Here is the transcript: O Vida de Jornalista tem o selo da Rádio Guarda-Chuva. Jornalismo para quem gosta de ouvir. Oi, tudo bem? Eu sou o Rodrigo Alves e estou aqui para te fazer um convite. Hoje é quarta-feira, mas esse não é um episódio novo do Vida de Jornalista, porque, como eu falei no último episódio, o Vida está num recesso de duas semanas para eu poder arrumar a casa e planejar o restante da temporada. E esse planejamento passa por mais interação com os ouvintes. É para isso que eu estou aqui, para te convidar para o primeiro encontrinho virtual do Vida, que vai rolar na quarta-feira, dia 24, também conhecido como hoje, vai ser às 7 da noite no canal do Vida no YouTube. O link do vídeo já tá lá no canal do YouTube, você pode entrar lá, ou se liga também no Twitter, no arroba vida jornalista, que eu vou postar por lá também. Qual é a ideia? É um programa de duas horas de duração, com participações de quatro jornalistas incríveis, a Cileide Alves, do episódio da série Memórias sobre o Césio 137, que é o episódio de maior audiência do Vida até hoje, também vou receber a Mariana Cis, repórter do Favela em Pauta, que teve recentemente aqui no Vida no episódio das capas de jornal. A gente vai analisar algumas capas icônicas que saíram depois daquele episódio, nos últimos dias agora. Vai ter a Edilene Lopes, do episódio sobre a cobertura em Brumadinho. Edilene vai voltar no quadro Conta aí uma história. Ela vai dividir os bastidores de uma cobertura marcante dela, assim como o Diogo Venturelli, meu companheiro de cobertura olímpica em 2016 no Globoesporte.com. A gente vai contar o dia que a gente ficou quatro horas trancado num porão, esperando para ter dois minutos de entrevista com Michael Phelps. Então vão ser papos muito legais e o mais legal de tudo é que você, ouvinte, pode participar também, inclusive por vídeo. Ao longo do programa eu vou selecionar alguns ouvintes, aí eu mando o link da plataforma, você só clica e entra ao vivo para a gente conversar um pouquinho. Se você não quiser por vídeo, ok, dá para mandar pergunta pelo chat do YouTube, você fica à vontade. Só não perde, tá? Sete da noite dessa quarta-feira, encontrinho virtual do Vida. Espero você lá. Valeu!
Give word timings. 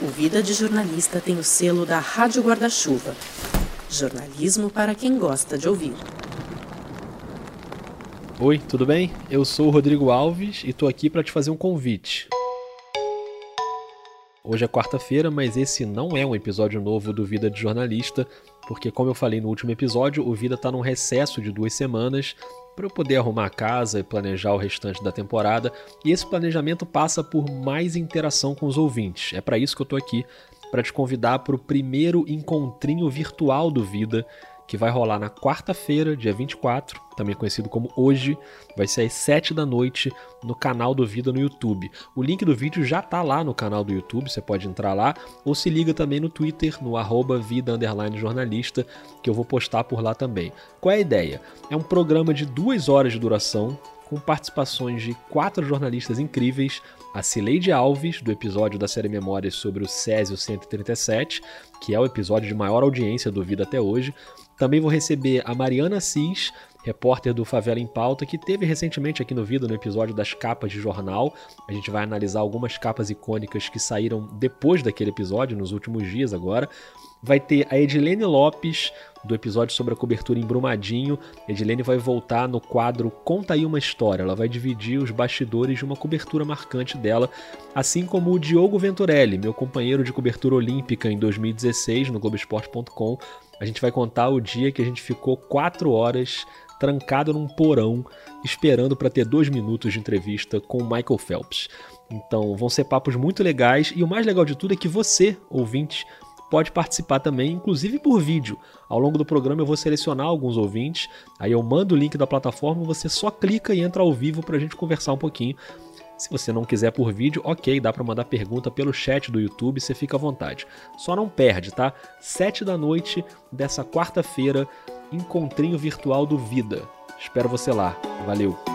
O 0.00 0.06
Vida 0.06 0.40
de 0.40 0.54
Jornalista 0.54 1.20
tem 1.20 1.36
o 1.40 1.42
selo 1.42 1.84
da 1.84 1.98
Rádio 1.98 2.40
Guarda-Chuva. 2.40 3.16
Jornalismo 3.90 4.70
para 4.70 4.94
quem 4.94 5.18
gosta 5.18 5.58
de 5.58 5.68
ouvir. 5.68 5.92
Oi, 8.38 8.60
tudo 8.60 8.86
bem? 8.86 9.10
Eu 9.28 9.44
sou 9.44 9.66
o 9.66 9.70
Rodrigo 9.70 10.12
Alves 10.12 10.62
e 10.62 10.70
estou 10.70 10.88
aqui 10.88 11.10
para 11.10 11.24
te 11.24 11.32
fazer 11.32 11.50
um 11.50 11.56
convite. 11.56 12.28
Hoje 14.44 14.64
é 14.64 14.68
quarta-feira, 14.68 15.32
mas 15.32 15.56
esse 15.56 15.84
não 15.84 16.16
é 16.16 16.24
um 16.24 16.36
episódio 16.36 16.80
novo 16.80 17.12
do 17.12 17.26
Vida 17.26 17.50
de 17.50 17.60
Jornalista, 17.60 18.24
porque, 18.68 18.92
como 18.92 19.10
eu 19.10 19.14
falei 19.14 19.40
no 19.40 19.48
último 19.48 19.72
episódio, 19.72 20.24
o 20.24 20.32
Vida 20.32 20.54
está 20.54 20.70
num 20.70 20.80
recesso 20.80 21.42
de 21.42 21.50
duas 21.50 21.74
semanas 21.74 22.36
para 22.78 22.86
eu 22.86 22.90
poder 22.90 23.16
arrumar 23.16 23.46
a 23.46 23.50
casa 23.50 23.98
e 23.98 24.04
planejar 24.04 24.52
o 24.52 24.56
restante 24.56 25.02
da 25.02 25.10
temporada. 25.10 25.72
E 26.04 26.12
esse 26.12 26.24
planejamento 26.24 26.86
passa 26.86 27.24
por 27.24 27.50
mais 27.50 27.96
interação 27.96 28.54
com 28.54 28.66
os 28.66 28.78
ouvintes. 28.78 29.36
É 29.36 29.40
para 29.40 29.58
isso 29.58 29.74
que 29.74 29.82
eu 29.82 29.84
estou 29.84 29.98
aqui, 29.98 30.24
para 30.70 30.80
te 30.80 30.92
convidar 30.92 31.40
para 31.40 31.56
o 31.56 31.58
primeiro 31.58 32.24
encontrinho 32.28 33.10
virtual 33.10 33.68
do 33.68 33.82
Vida, 33.82 34.24
que 34.68 34.76
vai 34.76 34.90
rolar 34.90 35.18
na 35.18 35.30
quarta-feira, 35.30 36.14
dia 36.14 36.32
24, 36.32 37.00
também 37.16 37.34
conhecido 37.34 37.70
como 37.70 37.90
hoje, 37.96 38.36
vai 38.76 38.86
ser 38.86 39.06
às 39.06 39.14
7 39.14 39.54
da 39.54 39.64
noite 39.64 40.12
no 40.44 40.54
canal 40.54 40.94
do 40.94 41.06
Vida 41.06 41.32
no 41.32 41.40
YouTube. 41.40 41.90
O 42.14 42.22
link 42.22 42.44
do 42.44 42.54
vídeo 42.54 42.84
já 42.84 43.00
tá 43.00 43.22
lá 43.22 43.42
no 43.42 43.54
canal 43.54 43.82
do 43.82 43.94
YouTube, 43.94 44.30
você 44.30 44.42
pode 44.42 44.68
entrar 44.68 44.92
lá, 44.92 45.14
ou 45.42 45.54
se 45.54 45.70
liga 45.70 45.94
também 45.94 46.20
no 46.20 46.28
Twitter, 46.28 46.76
no 46.82 46.98
arroba 46.98 47.38
vida 47.38 47.78
jornalista, 48.14 48.86
que 49.22 49.30
eu 49.30 49.34
vou 49.34 49.44
postar 49.44 49.84
por 49.84 50.02
lá 50.02 50.14
também. 50.14 50.52
Qual 50.82 50.92
é 50.92 50.96
a 50.96 51.00
ideia? 51.00 51.40
É 51.70 51.76
um 51.76 51.82
programa 51.82 52.34
de 52.34 52.44
duas 52.44 52.90
horas 52.90 53.14
de 53.14 53.18
duração, 53.18 53.78
com 54.04 54.18
participações 54.18 55.02
de 55.02 55.14
quatro 55.30 55.64
jornalistas 55.64 56.18
incríveis, 56.18 56.82
a 57.14 57.22
Cileide 57.22 57.72
Alves, 57.72 58.22
do 58.22 58.30
episódio 58.30 58.78
da 58.78 58.88
série 58.88 59.08
Memórias 59.08 59.54
sobre 59.54 59.82
o 59.82 59.88
Césio 59.88 60.36
137, 60.36 61.42
que 61.80 61.94
é 61.94 62.00
o 62.00 62.06
episódio 62.06 62.48
de 62.48 62.54
maior 62.54 62.82
audiência 62.82 63.30
do 63.30 63.42
Vida 63.42 63.64
até 63.64 63.80
hoje, 63.80 64.14
também 64.58 64.80
vou 64.80 64.90
receber 64.90 65.42
a 65.44 65.54
Mariana 65.54 66.00
Cis, 66.00 66.52
repórter 66.84 67.32
do 67.32 67.44
Favela 67.44 67.78
em 67.78 67.86
Pauta, 67.86 68.26
que 68.26 68.36
teve 68.36 68.66
recentemente 68.66 69.22
aqui 69.22 69.34
no 69.34 69.44
Vida 69.44 69.68
no 69.68 69.74
episódio 69.74 70.14
das 70.14 70.34
capas 70.34 70.72
de 70.72 70.80
jornal. 70.80 71.34
A 71.68 71.72
gente 71.72 71.90
vai 71.90 72.02
analisar 72.02 72.40
algumas 72.40 72.76
capas 72.76 73.10
icônicas 73.10 73.68
que 73.68 73.78
saíram 73.78 74.26
depois 74.38 74.82
daquele 74.82 75.10
episódio, 75.10 75.56
nos 75.56 75.72
últimos 75.72 76.10
dias 76.10 76.32
agora. 76.32 76.68
Vai 77.22 77.38
ter 77.40 77.66
a 77.70 77.78
Edilene 77.78 78.24
Lopes, 78.24 78.92
do 79.24 79.34
episódio 79.34 79.74
sobre 79.74 79.94
a 79.94 79.96
cobertura 79.96 80.38
em 80.38 80.44
Brumadinho. 80.44 81.18
Edilene 81.48 81.82
vai 81.82 81.98
voltar 81.98 82.48
no 82.48 82.60
quadro 82.60 83.10
Conta 83.10 83.54
aí 83.54 83.64
uma 83.64 83.78
história. 83.78 84.22
Ela 84.22 84.34
vai 84.34 84.48
dividir 84.48 84.98
os 84.98 85.10
bastidores 85.10 85.78
de 85.78 85.84
uma 85.84 85.96
cobertura 85.96 86.44
marcante 86.44 86.96
dela, 86.96 87.30
assim 87.74 88.06
como 88.06 88.32
o 88.32 88.38
Diogo 88.38 88.78
Venturelli, 88.78 89.38
meu 89.38 89.52
companheiro 89.52 90.04
de 90.04 90.12
cobertura 90.12 90.54
olímpica 90.54 91.10
em 91.10 91.18
2016 91.18 92.10
no 92.10 92.18
Globoesporte.com. 92.18 93.18
A 93.60 93.66
gente 93.66 93.80
vai 93.80 93.90
contar 93.90 94.28
o 94.28 94.40
dia 94.40 94.70
que 94.70 94.80
a 94.80 94.84
gente 94.84 95.02
ficou 95.02 95.36
quatro 95.36 95.90
horas 95.92 96.46
trancado 96.78 97.32
num 97.32 97.48
porão, 97.48 98.04
esperando 98.44 98.96
para 98.96 99.10
ter 99.10 99.24
dois 99.24 99.48
minutos 99.48 99.92
de 99.92 99.98
entrevista 99.98 100.60
com 100.60 100.82
Michael 100.82 101.18
Phelps. 101.18 101.68
Então 102.10 102.56
vão 102.56 102.68
ser 102.68 102.84
papos 102.84 103.16
muito 103.16 103.42
legais 103.42 103.92
e 103.94 104.02
o 104.02 104.08
mais 104.08 104.24
legal 104.24 104.44
de 104.44 104.56
tudo 104.56 104.74
é 104.74 104.76
que 104.76 104.88
você, 104.88 105.36
ouvinte, 105.50 106.06
pode 106.50 106.72
participar 106.72 107.20
também, 107.20 107.52
inclusive 107.52 107.98
por 107.98 108.20
vídeo. 108.20 108.58
Ao 108.88 108.98
longo 108.98 109.18
do 109.18 109.24
programa 109.24 109.62
eu 109.62 109.66
vou 109.66 109.76
selecionar 109.76 110.26
alguns 110.26 110.56
ouvintes, 110.56 111.08
aí 111.38 111.52
eu 111.52 111.62
mando 111.62 111.94
o 111.94 111.98
link 111.98 112.16
da 112.16 112.26
plataforma, 112.26 112.84
você 112.84 113.08
só 113.08 113.30
clica 113.30 113.74
e 113.74 113.80
entra 113.80 114.02
ao 114.02 114.12
vivo 114.12 114.42
para 114.42 114.56
a 114.56 114.58
gente 114.60 114.76
conversar 114.76 115.12
um 115.12 115.18
pouquinho. 115.18 115.56
Se 116.16 116.28
você 116.28 116.52
não 116.52 116.64
quiser 116.64 116.90
por 116.90 117.12
vídeo, 117.12 117.40
ok, 117.44 117.78
dá 117.78 117.92
para 117.92 118.02
mandar 118.02 118.24
pergunta 118.24 118.70
pelo 118.70 118.92
chat 118.92 119.30
do 119.30 119.40
YouTube, 119.40 119.80
você 119.80 119.94
fica 119.94 120.16
à 120.16 120.18
vontade. 120.18 120.66
Só 120.96 121.14
não 121.14 121.28
perde, 121.28 121.70
tá? 121.70 121.92
Sete 122.20 122.64
da 122.64 122.76
noite 122.76 123.24
dessa 123.52 123.84
quarta-feira, 123.84 124.66
encontrinho 125.12 125.78
virtual 125.78 126.26
do 126.26 126.36
Vida. 126.36 126.82
Espero 127.20 127.48
você 127.48 127.70
lá. 127.70 127.96
Valeu! 128.26 128.67